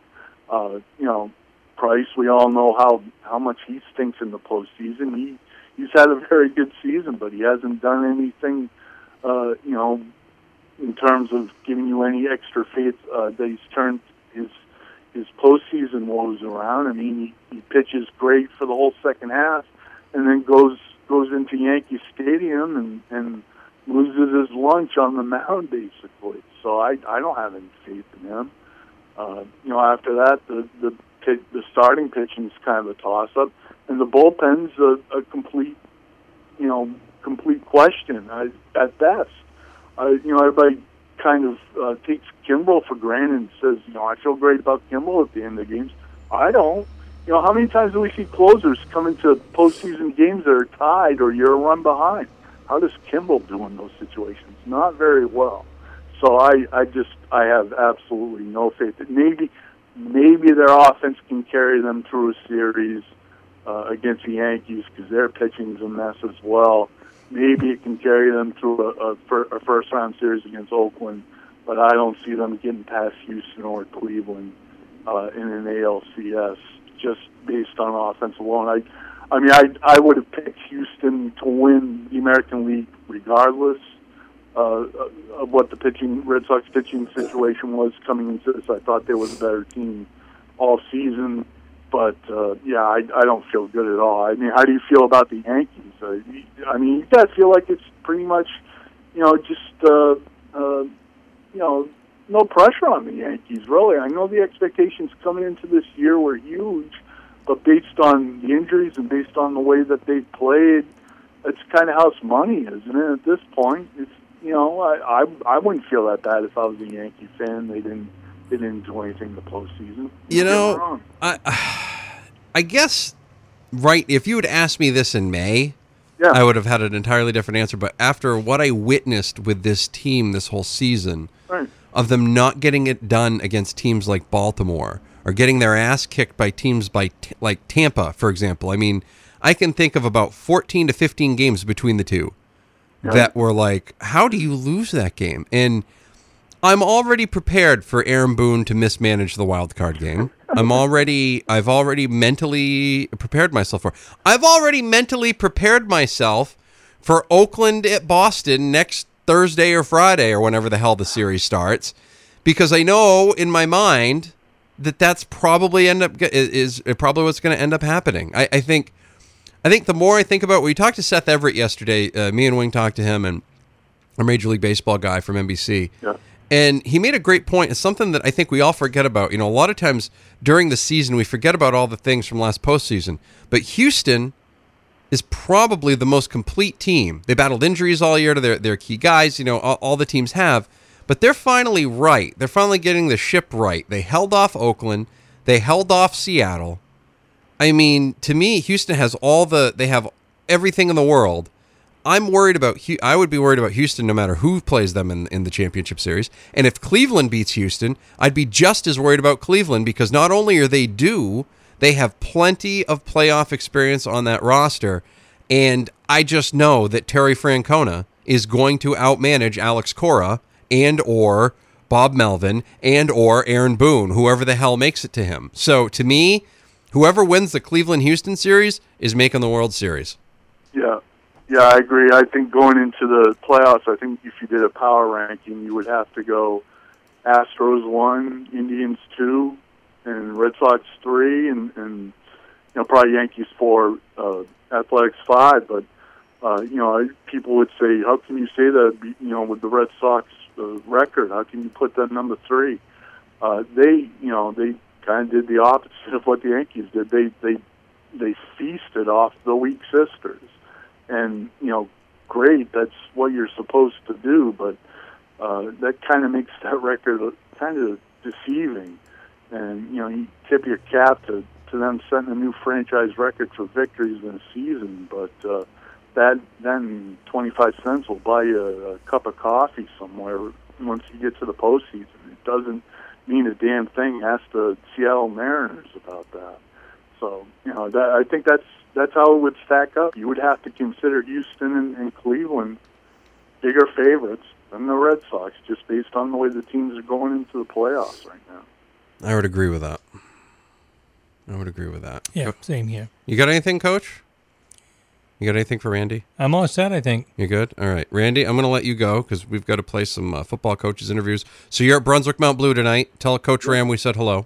Uh, 0.50 0.79
you 0.98 1.06
know, 1.06 1.32
Price, 1.77 2.08
we 2.18 2.27
all 2.27 2.50
know 2.50 2.75
how 2.77 3.03
how 3.22 3.39
much 3.39 3.58
he 3.68 3.82
stinks 3.94 4.18
in 4.20 4.32
the 4.32 4.39
postseason. 4.39 5.15
He 5.15 5.38
he's 5.77 5.89
had 5.94 6.10
a 6.10 6.15
very 6.27 6.50
good 6.50 6.72
season, 6.82 7.15
but 7.15 7.32
he 7.34 7.41
hasn't 7.41 7.82
done 7.82 8.06
anything. 8.06 8.70
Uh, 9.24 9.56
you 9.63 9.72
know, 9.72 10.01
in 10.82 10.96
terms 10.96 11.29
of 11.32 11.50
giving 11.65 11.88
you 11.88 12.03
any 12.03 12.27
extra 12.27 12.65
faith 12.75 12.96
uh, 13.13 13.29
that 13.29 13.48
he's 13.48 13.74
turned 13.74 14.00
his 14.34 14.48
his 15.13 15.25
postseason 15.38 16.06
woes 16.06 16.42
around. 16.42 16.88
I 16.88 16.94
mean, 16.94 17.34
he, 17.50 17.56
he 17.56 17.62
pitches 17.62 18.08
great 18.18 18.50
for 18.58 18.66
the 18.66 18.74
whole 18.74 18.94
second 19.04 19.32
half, 19.32 19.66
and 20.13 20.28
then 20.28 20.44
goes 20.44 20.78
goes 21.08 21.32
into 21.32 21.58
Yankee 21.58 22.00
Stadium 22.13 22.78
and 22.78 23.01
and 23.10 23.44
loses 23.88 24.50
his 24.50 24.56
lunch 24.56 24.98
on 24.98 25.18
the 25.18 25.24
mound 25.24 25.70
basically. 25.70 26.42
So 26.62 26.80
I 26.80 26.98
I 27.08 27.20
don't 27.20 27.36
have 27.36 27.56
any 27.56 27.70
faith 27.86 28.06
in 28.22 28.28
him. 28.28 28.51
Uh, 29.18 29.44
you 29.63 29.72
know, 29.72 29.80
after 29.80 30.16
that, 30.16 30.39
the 30.48 30.68
the 30.82 30.96
the 31.25 31.63
starting 31.72 32.10
pitching 32.10 32.46
is 32.46 32.51
kind 32.63 32.80
of 32.80 32.88
a 32.88 32.94
toss 32.94 33.30
up, 33.36 33.51
and 33.88 34.00
the 34.00 34.06
bullpen's 34.06 34.72
a, 34.80 35.18
a 35.18 35.22
complete 35.24 35.78
you 36.58 36.68
know 36.68 36.89
complete 37.22 37.66
question 37.66 38.30
uh, 38.30 38.46
at 38.75 38.98
best. 38.98 39.30
I, 39.98 40.10
you 40.24 40.34
know, 40.34 40.39
everybody 40.39 40.82
kind 41.20 41.46
of 41.46 41.60
uh, 41.82 41.96
takes 42.06 42.26
Kimbrel 42.48 42.86
for 42.86 42.96
granted 42.96 43.36
and 43.36 43.50
says, 43.62 43.78
you 43.88 43.94
know, 43.94 44.06
I 44.06 44.16
feel 44.16 44.36
great 44.36 44.60
about 44.60 44.82
Kimbrel 44.89 45.24
at 45.24 45.34
the 45.34 45.43
end 45.43 45.60
of 45.60 45.70
games. 45.70 45.91
I 46.32 46.52
don't. 46.52 46.88
You 47.28 47.34
know, 47.34 47.41
how 47.41 47.54
many 47.54 47.67
times 47.67 47.93
do 47.93 48.00
we 48.00 48.12
see 48.12 48.26
closers 48.26 48.80
come 48.89 49.06
into 49.06 49.36
postseason 49.54 50.15
games 50.15 50.46
that 50.46 50.52
are 50.52 50.65
tied 50.65 51.22
or 51.22 51.32
you're 51.32 51.54
a 51.54 51.58
run 51.58 51.84
behind? 51.84 52.28
How 52.67 52.80
does 52.80 52.91
Kimbrel 53.12 53.48
do 53.48 53.65
in 53.65 53.78
those 53.78 53.91
situations? 54.00 54.56
Not 54.65 54.96
very 54.96 55.26
well. 55.26 55.65
So 56.22 56.39
I, 56.39 56.65
I 56.72 56.86
just, 56.86 57.10
I 57.32 57.46
have 57.46 57.74
absolutely 57.74 58.46
no 58.46 58.72
faith 58.72 58.98
that 58.98 59.10
maybe, 59.10 59.50
maybe 59.96 60.52
their 60.52 60.67
offense 60.67 61.17
can 61.28 61.43
carry 61.43 61.82
them 61.82 62.04
through 62.04 62.32
a 62.32 62.48
series 62.48 63.04
uh, 63.67 63.86
against 63.89 64.26
the 64.26 64.34
Yankees 64.34 64.84
because 64.93 65.10
their 65.12 65.30
pitching's 65.30 65.82
a 65.82 65.88
mess 65.89 66.15
as 66.24 66.36
well 66.43 66.89
maybe 67.32 67.69
it 67.69 67.84
can 67.84 67.98
carry 67.98 68.32
them 68.32 68.54
through 68.54 68.82
a, 68.82 69.12
a, 69.12 69.41
a 69.56 69.60
first 69.62 69.91
round 69.91 70.15
series 70.19 70.45
against 70.45 70.72
Oakland, 70.72 71.24
but 71.65 71.80
I 71.80 71.93
don't 71.93 72.17
see 72.26 72.34
them 72.34 72.58
getting 72.58 72.84
past 72.84 73.15
Houston 73.26 73.63
or 73.63 73.86
Cleveland 73.86 74.54
uh, 75.08 75.30
in 75.36 75.41
an 75.41 75.65
ALCS 75.65 76.58
just 77.00 77.22
based 77.45 77.80
on 77.80 78.15
offense 78.15 78.36
alone. 78.39 78.67
I, 78.67 79.36
I 79.36 79.39
mean, 79.39 79.52
I 79.52 79.69
I 79.84 80.00
would 80.00 80.17
have 80.17 80.32
picked 80.32 80.60
Houston 80.69 81.32
to 81.43 81.45
win 81.45 82.08
the 82.10 82.17
American 82.17 82.65
League 82.65 82.88
regardless 83.08 83.80
uh, 84.56 84.86
of 85.36 85.52
what 85.52 85.69
the 85.69 85.78
pitching 85.78 86.26
Red 86.26 86.45
Sox 86.48 86.67
pitching 86.74 87.08
situation 87.15 87.78
was 87.78 87.93
coming 88.06 88.30
into 88.30 88.52
this. 88.52 88.69
I 88.69 88.80
thought 88.80 89.06
they 89.06 89.13
was 89.13 89.38
a 89.38 89.39
better 89.39 89.63
team 89.65 90.08
all 90.58 90.82
season 90.91 91.45
but 91.91 92.17
uh, 92.30 92.56
yeah, 92.65 92.84
I, 92.84 93.02
I 93.15 93.25
don't 93.25 93.45
feel 93.52 93.67
good 93.67 93.91
at 93.91 93.99
all. 93.99 94.25
I 94.25 94.34
mean, 94.34 94.52
how 94.56 94.63
do 94.63 94.71
you 94.71 94.82
feel 94.89 95.06
about 95.06 95.30
the 95.30 95.38
Yankees? 95.38 95.93
Uh, 96.02 96.12
you, 96.12 96.43
I 96.67 96.78
mean, 96.78 96.99
you 96.99 97.06
guys 97.12 97.28
feel 97.36 97.49
like 97.49 97.69
it's 97.69 97.84
pretty 98.04 98.23
much, 98.23 98.47
you 99.13 99.21
know, 99.21 99.38
just 99.38 99.84
uh, 99.84 100.15
uh, 100.54 100.84
you 101.54 101.60
know, 101.60 101.89
no 102.28 102.41
pressure 102.41 102.88
on 102.88 103.06
the 103.06 103.13
Yankees. 103.13 103.67
Really, 103.67 103.97
I 103.97 104.08
know 104.08 104.28
the 104.28 104.41
expectations 104.41 105.12
coming 105.23 105.43
into 105.43 105.67
this 105.67 105.86
year 105.95 106.19
were 106.19 106.36
huge, 106.36 106.93
but 107.45 107.63
based 107.63 107.99
on 107.99 108.41
the 108.41 108.52
injuries 108.54 108.93
and 108.97 109.10
based 109.10 109.38
on 109.38 109.54
the 109.54 109.60
way 109.60 109.84
that 109.84 110.06
they 110.06 110.21
played, 110.21 110.86
it's 111.45 111.60
kind 111.73 111.89
of 111.89 111.95
house 111.95 112.21
money, 112.21 112.62
isn't 112.62 112.95
it? 112.95 113.12
At 113.12 113.25
this 113.25 113.39
point, 113.54 113.89
it's 113.97 114.12
you 114.41 114.52
know, 114.52 114.80
I 114.82 115.23
I, 115.23 115.56
I 115.56 115.60
wouldn't 115.60 115.86
feel 115.86 116.08
that 116.08 116.21
bad 116.21 116.43
if 116.43 116.58
I 116.58 116.65
was 116.65 116.80
a 116.82 116.88
Yankee 116.88 117.30
fan. 117.38 117.67
They 117.67 117.82
didn't 117.82 118.10
they 118.50 118.58
didn't 118.58 118.88
anything 118.90 119.36
the 119.36 119.42
postseason. 119.42 120.10
You 120.30 120.44
know, 120.44 121.00
I, 121.22 121.40
I 122.56 122.62
guess 122.62 123.16
right. 123.72 124.06
If 124.08 124.28
you 124.28 124.36
had 124.36 124.46
asked 124.46 124.80
me 124.80 124.90
this 124.90 125.16
in 125.16 125.32
May, 125.32 125.74
yeah. 126.20 126.32
I 126.32 126.44
would 126.44 126.56
have 126.56 126.66
had 126.66 126.82
an 126.82 126.94
entirely 126.94 127.32
different 127.32 127.58
answer. 127.58 127.78
But 127.78 127.96
after 128.00 128.38
what 128.38 128.62
I 128.62 128.72
witnessed 128.72 129.40
with 129.40 129.64
this 129.64 129.88
team 129.88 130.32
this 130.32 130.48
whole 130.48 130.64
season, 130.64 131.30
right. 131.48 131.70
of 131.94 132.10
them 132.10 132.34
not 132.34 132.60
getting 132.60 132.88
it 132.88 133.08
done 133.08 133.40
against 133.42 133.78
teams 133.78 134.08
like 134.08 134.30
Baltimore 134.32 135.02
or 135.26 135.32
getting 135.32 135.60
their 135.60 135.76
ass 135.76 136.06
kicked 136.06 136.38
by 136.38 136.50
teams 136.50 136.90
by 136.90 137.10
t- 137.22 137.36
like 137.40 137.60
Tampa, 137.68 138.14
for 138.14 138.30
example. 138.30 138.70
I 138.70 138.76
mean, 138.76 139.04
I 139.42 139.54
can 139.54 139.74
think 139.74 139.96
of 139.96 140.04
about 140.04 140.34
fourteen 140.34 140.88
to 140.88 140.94
fifteen 140.94 141.36
games 141.36 141.64
between 141.64 141.98
the 141.98 142.04
two 142.04 142.34
that 143.02 143.34
were 143.34 143.54
like, 143.54 143.96
how 144.02 144.28
do 144.28 144.36
you 144.36 144.54
lose 144.54 144.92
that 144.92 145.16
game? 145.16 145.46
And 145.54 145.86
I'm 146.62 146.84
already 146.84 147.26
prepared 147.26 147.86
for 147.86 148.06
Aaron 148.06 148.36
Boone 148.36 148.65
to 148.65 148.74
mismanage 148.74 149.36
the 149.36 149.45
wild 149.45 149.76
card 149.76 150.00
game. 150.00 150.32
I'm 150.50 150.72
already 150.72 151.43
I've 151.48 151.69
already 151.69 152.08
mentally 152.08 153.08
prepared 153.17 153.54
myself 153.54 153.84
for. 153.84 153.93
I've 154.26 154.43
already 154.43 154.82
mentally 154.82 155.32
prepared 155.32 155.89
myself 155.89 156.58
for 157.02 157.26
Oakland 157.30 157.86
at 157.86 158.08
Boston 158.08 158.72
next 158.72 159.08
Thursday 159.26 159.74
or 159.74 159.84
Friday 159.84 160.32
or 160.32 160.41
whenever 160.41 160.69
the 160.69 160.78
hell 160.78 160.95
the 160.95 161.06
series 161.06 161.43
starts 161.43 161.93
because 162.43 162.74
I 162.74 162.84
know 162.84 163.34
in 163.38 163.52
my 163.52 163.65
mind 163.65 164.34
that 164.78 165.00
that's 165.00 165.24
probably 165.24 165.88
end 165.88 166.04
up 166.04 166.22
is, 166.22 166.82
probably 166.98 167.24
what's 167.24 167.39
going 167.39 167.56
to 167.56 167.62
end 167.62 167.74
up 167.74 167.84
happening. 167.84 168.32
I, 168.34 168.50
I 168.52 168.62
think 168.62 168.91
I 169.63 169.69
think 169.69 169.86
the 169.86 169.93
more 169.93 170.17
I 170.17 170.24
think 170.24 170.41
about, 170.41 170.63
we 170.63 170.74
talked 170.74 170.95
to 170.95 171.04
Seth 171.04 171.28
Everett 171.28 171.56
yesterday. 171.56 172.12
Uh, 172.12 172.32
me 172.32 172.48
and 172.48 172.58
Wing 172.58 172.72
talked 172.72 172.95
to 172.95 173.04
him, 173.04 173.26
and 173.26 173.41
a 174.17 174.24
Major 174.24 174.50
League 174.50 174.62
Baseball 174.62 174.98
guy 174.98 175.19
from 175.19 175.36
NBC. 175.36 175.89
Yeah. 176.02 176.13
And 176.52 176.86
he 176.86 176.98
made 176.98 177.14
a 177.14 177.20
great 177.20 177.46
point. 177.46 177.72
It's 177.72 177.80
something 177.80 178.12
that 178.12 178.26
I 178.26 178.32
think 178.32 178.50
we 178.50 178.62
all 178.62 178.74
forget 178.74 179.06
about. 179.06 179.32
You 179.32 179.38
know, 179.38 179.48
a 179.48 179.52
lot 179.52 179.70
of 179.70 179.76
times 179.76 180.10
during 180.42 180.70
the 180.70 180.78
season, 180.78 181.16
we 181.16 181.24
forget 181.24 181.54
about 181.54 181.74
all 181.74 181.88
the 181.88 181.98
things 181.98 182.26
from 182.26 182.40
last 182.40 182.62
postseason. 182.62 183.20
But 183.50 183.62
Houston 183.62 184.34
is 185.12 185.22
probably 185.24 185.96
the 185.96 186.06
most 186.06 186.30
complete 186.30 186.80
team. 186.80 187.22
They 187.28 187.34
battled 187.34 187.64
injuries 187.64 188.02
all 188.02 188.18
year 188.18 188.34
to 188.34 188.42
their, 188.42 188.58
their 188.58 188.78
key 188.78 188.98
guys, 188.98 189.40
you 189.40 189.46
know, 189.46 189.60
all, 189.60 189.76
all 189.76 189.98
the 189.98 190.06
teams 190.06 190.34
have. 190.34 190.68
But 191.08 191.22
they're 191.22 191.34
finally 191.34 191.86
right. 191.86 192.34
They're 192.38 192.48
finally 192.48 192.80
getting 192.80 193.08
the 193.08 193.18
ship 193.18 193.48
right. 193.52 193.86
They 193.90 194.02
held 194.02 194.34
off 194.34 194.56
Oakland, 194.56 195.08
they 195.46 195.60
held 195.60 195.92
off 195.92 196.14
Seattle. 196.14 196.80
I 197.60 197.72
mean, 197.72 198.14
to 198.22 198.34
me, 198.34 198.60
Houston 198.62 198.96
has 198.96 199.16
all 199.16 199.46
the, 199.46 199.74
they 199.76 199.88
have 199.88 200.08
everything 200.48 200.90
in 200.90 200.96
the 200.96 201.04
world. 201.04 201.50
I'm 202.06 202.32
worried 202.32 202.56
about. 202.56 202.80
I 203.04 203.16
would 203.16 203.30
be 203.30 203.38
worried 203.38 203.60
about 203.60 203.74
Houston 203.74 204.08
no 204.08 204.14
matter 204.14 204.36
who 204.36 204.62
plays 204.62 204.94
them 204.94 205.12
in 205.12 205.28
in 205.28 205.44
the 205.44 205.50
championship 205.50 206.00
series. 206.00 206.30
And 206.54 206.66
if 206.66 206.80
Cleveland 206.80 207.30
beats 207.30 207.52
Houston, 207.52 207.98
I'd 208.18 208.34
be 208.34 208.46
just 208.46 208.88
as 208.88 209.00
worried 209.00 209.20
about 209.20 209.42
Cleveland 209.42 209.86
because 209.86 210.12
not 210.12 210.32
only 210.32 210.58
are 210.60 210.68
they 210.68 210.88
due, 210.88 211.46
They 211.80 211.94
have 211.94 212.20
plenty 212.20 212.86
of 212.86 213.06
playoff 213.06 213.52
experience 213.52 214.06
on 214.06 214.26
that 214.26 214.44
roster, 214.44 215.02
and 215.50 215.90
I 216.08 216.24
just 216.24 216.54
know 216.54 216.88
that 216.88 217.08
Terry 217.08 217.36
Francona 217.36 218.06
is 218.26 218.46
going 218.46 218.78
to 218.80 218.96
outmanage 218.96 219.58
Alex 219.58 219.94
Cora 219.94 220.42
and 220.70 221.02
or 221.06 221.56
Bob 221.88 222.14
Melvin 222.14 222.64
and 222.84 223.10
or 223.10 223.48
Aaron 223.48 223.76
Boone, 223.76 224.12
whoever 224.12 224.46
the 224.46 224.56
hell 224.56 224.78
makes 224.78 225.04
it 225.04 225.14
to 225.14 225.24
him. 225.24 225.50
So 225.54 225.88
to 225.88 226.04
me, 226.04 226.44
whoever 226.92 227.24
wins 227.24 227.54
the 227.54 227.60
Cleveland 227.60 228.04
Houston 228.04 228.36
series 228.36 228.82
is 229.00 229.16
making 229.16 229.42
the 229.42 229.50
World 229.50 229.74
Series. 229.74 230.18
Yeah, 230.74 231.00
yeah, 231.50 231.62
I 231.62 231.78
agree. 231.78 232.10
I 232.14 232.24
think 232.26 232.52
going 232.52 232.78
into 232.78 233.08
the 233.08 233.36
playoffs, 233.42 233.88
I 233.88 233.96
think 233.96 234.20
if 234.24 234.34
you 234.40 234.48
did 234.48 234.64
a 234.64 234.70
power 234.70 235.08
ranking, 235.08 235.64
you 235.64 235.74
would 235.74 235.88
have 235.88 236.12
to 236.14 236.24
go 236.24 236.64
Astros 237.26 237.90
one, 237.90 238.48
Indians 238.54 239.00
two, 239.18 239.58
and 240.06 240.38
Red 240.38 240.54
Sox 240.60 240.84
three, 241.02 241.50
and 241.50 241.76
and 241.76 242.14
you 242.74 242.76
know 242.76 242.84
probably 242.84 243.14
Yankees 243.14 243.48
four, 243.58 243.98
uh, 244.16 244.44
Athletics 244.72 245.18
five. 245.26 245.68
But 245.68 245.86
uh, 246.44 246.62
you 246.62 246.78
know, 246.78 247.10
people 247.26 247.56
would 247.56 247.72
say, 247.80 248.02
how 248.02 248.18
can 248.18 248.38
you 248.38 248.48
say 248.48 248.70
that? 248.70 248.98
You 249.20 249.30
know, 249.30 249.42
with 249.42 249.62
the 249.62 249.68
Red 249.68 249.88
Sox 250.00 250.28
uh, 250.60 250.78
record, 250.82 251.32
how 251.32 251.44
can 251.44 251.64
you 251.64 251.70
put 251.70 251.96
that 251.96 252.12
number 252.12 252.38
three? 252.48 252.80
Uh, 253.42 253.64
they, 253.74 254.08
you 254.22 254.30
know, 254.30 254.52
they 254.52 254.76
kind 255.02 255.26
of 255.26 255.32
did 255.32 255.48
the 255.48 255.64
opposite 255.64 256.14
of 256.14 256.28
what 256.28 256.44
the 256.44 256.50
Yankees 256.50 256.86
did. 256.94 257.10
They 257.10 257.32
they 257.42 257.58
they 258.14 258.36
feasted 258.56 259.10
off 259.10 259.34
the 259.46 259.56
weak 259.56 259.80
sisters 259.92 260.42
and 261.10 261.50
you 261.62 261.67
know, 261.67 261.89
great. 262.28 262.72
That's 262.72 262.95
what 263.13 263.32
you're 263.32 263.50
supposed 263.56 263.95
to 264.08 264.13
do, 264.13 264.54
but 264.58 264.78
uh, 265.39 265.72
that 265.82 266.02
kind 266.02 266.24
of 266.24 266.32
makes 266.32 266.52
that 266.63 266.82
record 266.82 267.34
kind 267.58 267.78
of 267.78 268.00
deceiving. 268.24 269.00
And 269.52 269.89
you 269.89 269.98
know, 269.98 270.08
you 270.08 270.28
tip 270.48 270.65
your 270.65 270.78
cap 270.78 271.26
to 271.28 271.43
to 271.72 271.78
them 271.78 272.02
setting 272.10 272.32
a 272.32 272.36
new 272.36 272.54
franchise 272.63 273.17
record 273.17 273.52
for 273.56 273.65
victories 273.65 274.24
in 274.24 274.30
a 274.30 274.41
season, 274.54 275.08
but 275.10 275.32
uh, 275.48 275.65
that 276.15 276.39
then 276.62 277.17
twenty 277.26 277.50
five 277.50 277.74
cents 277.84 278.08
will 278.08 278.15
buy 278.15 278.43
you 278.43 278.62
a, 278.62 278.93
a 278.93 279.00
cup 279.00 279.26
of 279.26 279.38
coffee 279.38 279.88
somewhere 279.98 280.39
once 280.80 281.04
you 281.13 281.19
get 281.19 281.39
to 281.39 281.45
the 281.45 281.54
postseason. 281.54 282.06
It 282.32 282.43
doesn't 282.45 282.84
mean 283.28 283.48
a 283.48 283.54
damn 283.54 283.88
thing. 283.88 284.22
Ask 284.24 284.43
the 284.52 284.78
Seattle 284.95 285.30
Mariners 285.30 285.89
about 285.95 286.32
that. 286.32 286.60
So 287.19 287.45
you 287.65 287.73
know, 287.73 287.89
that, 287.89 288.10
I 288.10 288.23
think 288.23 288.45
that's 288.45 288.63
that's 288.93 289.13
how 289.13 289.36
it 289.36 289.39
would 289.39 289.55
stack 289.65 289.97
up. 289.97 290.15
You 290.15 290.27
would 290.27 290.38
have 290.38 290.62
to 290.63 290.69
consider 290.69 291.21
Houston 291.21 291.75
and, 291.75 291.95
and 291.97 292.13
Cleveland 292.15 292.77
bigger 293.62 293.86
favorites 293.88 294.45
than 294.71 294.88
the 294.88 294.93
Red 294.93 295.19
Sox, 295.29 295.53
just 295.67 295.88
based 295.88 296.15
on 296.15 296.32
the 296.32 296.38
way 296.38 296.49
the 296.49 296.62
teams 296.62 296.97
are 296.97 297.01
going 297.01 297.34
into 297.34 297.58
the 297.58 297.65
playoffs 297.65 298.27
right 298.27 298.39
now. 298.49 299.27
I 299.27 299.36
would 299.36 299.45
agree 299.45 299.69
with 299.69 299.82
that. 299.82 299.99
I 301.51 301.55
would 301.55 301.67
agree 301.67 301.88
with 301.88 302.03
that. 302.03 302.29
Yeah, 302.34 302.51
same 302.62 302.88
here. 302.88 303.10
You 303.25 303.36
got 303.36 303.49
anything, 303.49 303.79
Coach? 303.79 304.21
You 305.39 305.45
got 305.47 305.55
anything 305.55 305.79
for 305.79 305.91
Randy? 305.91 306.25
I'm 306.38 306.53
all 306.53 306.67
set, 306.67 306.91
I 306.91 306.99
think. 306.99 307.27
You're 307.38 307.47
good? 307.47 307.73
All 307.77 307.88
right, 307.88 308.08
Randy. 308.12 308.43
I'm 308.45 308.55
going 308.55 308.63
to 308.63 308.69
let 308.69 308.84
you 308.84 308.93
go 308.93 309.21
because 309.21 309.47
we've 309.47 309.65
got 309.65 309.77
to 309.77 309.84
play 309.84 310.05
some 310.05 310.34
uh, 310.34 310.43
football 310.43 310.75
coaches 310.75 311.10
interviews. 311.10 311.45
So 311.69 311.84
you're 311.84 311.97
at 311.97 312.03
Brunswick 312.03 312.39
Mount 312.39 312.58
Blue 312.58 312.73
tonight. 312.73 313.17
Tell 313.19 313.39
Coach 313.39 313.65
Ram 313.65 313.88
we 313.88 313.97
said 313.97 314.15
hello. 314.17 314.45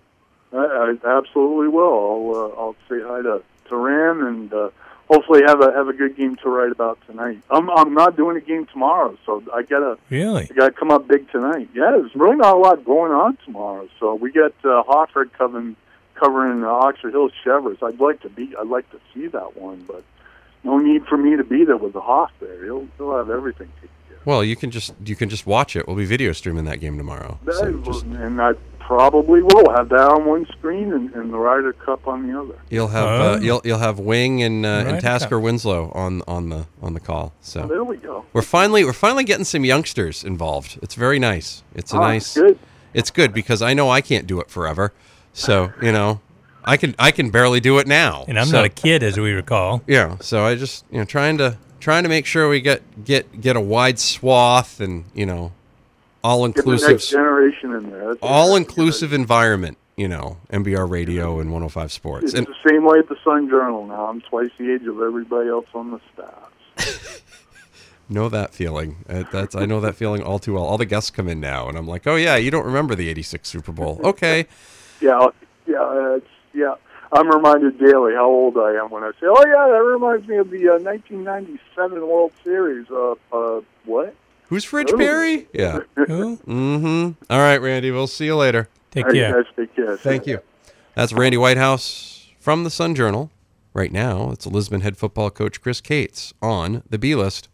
I, 0.83 1.17
absolutely 1.17 1.69
will. 1.69 1.83
I'll 1.83 2.35
uh, 2.35 2.61
I'll 2.61 2.75
say 2.89 3.01
hi 3.01 3.21
to 3.21 3.41
to 3.69 3.75
Ram 3.75 4.25
and 4.25 4.53
uh, 4.53 4.69
hopefully 5.09 5.41
have 5.45 5.61
a 5.61 5.71
have 5.71 5.87
a 5.87 5.93
good 5.93 6.15
game 6.15 6.35
to 6.37 6.49
write 6.49 6.71
about 6.71 6.99
tonight. 7.07 7.41
I'm 7.49 7.69
I'm 7.69 7.93
not 7.93 8.15
doing 8.17 8.37
a 8.37 8.41
game 8.41 8.65
tomorrow, 8.65 9.17
so 9.25 9.43
I 9.53 9.63
gotta 9.63 9.97
Really? 10.09 10.47
I 10.49 10.53
gotta 10.53 10.71
come 10.71 10.91
up 10.91 11.07
big 11.07 11.29
tonight. 11.31 11.69
Yeah, 11.73 11.91
there's 11.91 12.15
really 12.15 12.37
not 12.37 12.55
a 12.55 12.59
lot 12.59 12.83
going 12.85 13.11
on 13.11 13.37
tomorrow. 13.45 13.87
So 13.99 14.15
we 14.15 14.31
got 14.31 14.53
uh, 14.63 14.83
Hofford 14.83 15.31
covering 15.33 15.75
covering 16.15 16.63
uh, 16.63 16.67
Oxford 16.67 17.11
Hills 17.11 17.31
Cheverus. 17.43 17.81
I'd 17.81 17.99
like 17.99 18.21
to 18.21 18.29
be 18.29 18.53
I'd 18.59 18.67
like 18.67 18.89
to 18.91 18.99
see 19.13 19.27
that 19.27 19.57
one, 19.57 19.83
but 19.87 20.03
no 20.63 20.77
need 20.77 21.05
for 21.05 21.17
me 21.17 21.35
to 21.35 21.43
be 21.43 21.65
there 21.65 21.77
with 21.77 21.93
the 21.93 22.01
Hoff 22.01 22.31
there. 22.39 22.63
He'll 22.63 22.87
he'll 22.97 23.17
have 23.17 23.29
everything 23.29 23.67
taken 23.75 23.89
care. 24.07 24.17
of. 24.17 24.25
Well, 24.25 24.43
you 24.43 24.55
can 24.55 24.71
just 24.71 24.93
you 25.05 25.15
can 25.15 25.29
just 25.29 25.45
watch 25.45 25.75
it. 25.75 25.87
We'll 25.87 25.97
be 25.97 26.05
video 26.05 26.31
streaming 26.31 26.65
that 26.65 26.79
game 26.79 26.97
tomorrow. 26.97 27.39
So 27.51 27.73
just, 27.79 28.05
and 28.05 28.41
I 28.41 28.53
probably 28.85 29.41
will 29.41 29.71
have 29.75 29.89
that 29.89 30.09
on 30.11 30.25
one 30.25 30.45
screen 30.47 30.91
and, 30.93 31.13
and 31.13 31.33
the 31.33 31.37
Ryder 31.37 31.73
Cup 31.73 32.07
on 32.07 32.27
the 32.27 32.39
other. 32.39 32.55
you'll 32.69 32.89
have 32.89 33.05
Oh. 33.07 33.33
uh, 33.33 33.39
you'll 33.39 33.61
you'll 33.63 33.79
have 33.79 33.99
Wing 33.99 34.41
and 34.43 34.65
uh, 34.65 34.69
and 34.69 34.91
Right. 34.93 35.01
Tasker 35.01 35.39
Winslow 35.39 35.91
on 35.93 36.21
on 36.27 36.49
the 36.49 36.65
on 36.81 36.93
the 36.93 36.99
call. 36.99 37.33
So 37.41 37.65
There 37.67 37.83
we 37.83 37.97
go. 37.97 38.25
we're 38.33 38.41
finally 38.41 38.83
we're 38.83 38.93
finally 38.93 39.23
getting 39.23 39.45
some 39.45 39.63
youngsters 39.65 40.23
involved. 40.23 40.79
It's 40.81 40.95
very 40.95 41.19
nice. 41.19 41.63
It's 41.75 41.93
a 41.93 41.97
Oh, 41.97 42.01
nice. 42.01 42.33
Good. 42.35 42.57
It's 42.93 43.09
good 43.09 43.33
because 43.33 43.61
I 43.61 43.73
know 43.73 43.89
I 43.89 44.01
can't 44.01 44.27
do 44.27 44.39
it 44.39 44.49
forever. 44.49 44.93
So 45.33 45.71
you 45.81 45.91
know, 45.91 46.19
I 46.63 46.77
can 46.77 46.93
I 46.99 47.11
can 47.11 47.29
barely 47.31 47.59
do 47.59 47.79
it 47.79 47.87
now. 47.87 48.25
And 48.27 48.37
I'm 48.39 48.45
So- 48.47 48.57
not 48.57 48.65
a 48.65 48.69
kid, 48.69 49.01
as 49.03 49.17
we 49.19 49.31
recall. 49.31 49.81
Yeah, 49.87 50.17
so 50.19 50.43
I 50.45 50.55
just 50.55 50.85
you 50.91 50.99
know 50.99 51.05
trying 51.05 51.37
to 51.39 51.57
trying 51.79 52.03
to 52.03 52.09
make 52.09 52.25
sure 52.25 52.47
we 52.49 52.61
get 52.61 53.03
get 53.03 53.41
get 53.41 53.55
a 53.55 53.61
wide 53.61 53.97
swath 53.99 54.79
and 54.79 55.05
you 55.13 55.25
know 55.25 55.51
all 56.23 56.45
inclusive 56.45 57.01
generation 57.01 57.73
in 57.73 57.89
there. 57.89 58.15
All 58.21 58.55
inclusive 58.55 59.13
environment. 59.13 59.77
You 59.95 60.07
know, 60.07 60.37
MBR 60.51 60.89
Radio 60.89 61.39
and 61.39 61.51
105 61.51 61.91
Sports. 61.91 62.23
It's 62.25 62.33
And 62.33 62.47
the 62.47 62.55
same 62.67 62.83
way 62.83 62.97
at 62.97 63.09
the 63.09 63.15
Sun 63.23 63.47
Journal 63.47 63.85
now. 63.85 64.07
I'm 64.07 64.21
twice 64.21 64.49
the 64.57 64.73
age 64.73 64.87
of 64.87 64.99
everybody 64.99 65.49
else 65.49 65.67
on 65.75 65.91
the 65.91 65.99
staff. 66.11 67.23
know 68.09 68.27
that 68.29 68.55
feeling. 68.55 69.03
Uh, 69.07 69.23
That's 69.31 69.55
I 69.55 69.65
know 69.65 69.79
that 69.81 69.95
feeling 69.95 70.23
all 70.23 70.39
too 70.39 70.53
well. 70.53 70.63
All 70.63 70.79
the 70.79 70.85
guests 70.87 71.11
come 71.11 71.27
in 71.27 71.39
now, 71.39 71.69
and 71.69 71.77
I'm 71.77 71.87
like, 71.87 72.07
oh 72.07 72.15
yeah, 72.15 72.37
you 72.37 72.49
don't 72.49 72.65
remember 72.65 72.95
the 72.95 73.07
'86 73.09 73.47
Super 73.47 73.71
Bowl? 73.71 73.99
Okay, 74.03 74.47
Yeah, 74.99 75.27
yeah, 75.67 76.15
it's, 76.17 76.27
yeah. 76.53 76.75
I'm 77.11 77.29
reminded 77.29 77.77
daily 77.77 78.13
how 78.13 78.25
old 78.25 78.57
I 78.57 78.73
am 78.73 78.89
when 78.89 79.03
I 79.03 79.11
say, 79.11 79.27
"Oh 79.27 79.45
yeah, 79.45 79.71
that 79.71 79.83
reminds 79.83 80.27
me 80.27 80.37
of 80.37 80.49
the 80.49 80.69
uh, 80.69 80.79
1997 80.79 82.07
World 82.07 82.31
Series." 82.43 82.89
Uh, 82.89 83.13
uh, 83.31 83.61
what? 83.85 84.15
Who's 84.53 84.71
Rich 84.71 84.93
Ooh. 84.93 84.97
Berry? 84.97 85.47
Yeah. 85.51 85.79
Who? 85.95 86.37
Mm-hmm. 86.37 87.23
All 87.27 87.39
right, 87.39 87.57
Randy. 87.57 87.89
We'll 87.89 88.05
see 88.05 88.25
you 88.25 88.35
later. 88.35 88.69
Take 88.91 89.05
All 89.05 89.11
right, 89.11 89.17
care. 89.17 89.43
guys, 89.43 89.51
take 89.55 89.75
care. 89.75 89.97
Thank 89.97 90.27
you. 90.27 90.41
That's 90.93 91.11
Randy 91.11 91.37
Whitehouse 91.37 92.27
from 92.39 92.63
the 92.63 92.69
Sun 92.69 92.93
Journal. 92.93 93.31
Right 93.73 93.91
now, 93.91 94.29
it's 94.29 94.45
Lisbon 94.45 94.81
head 94.81 94.95
football 94.95 95.31
coach 95.31 95.59
Chris 95.59 95.81
Kates 95.81 96.35
on 96.39 96.83
the 96.87 96.99
B 96.99 97.15
list. 97.15 97.49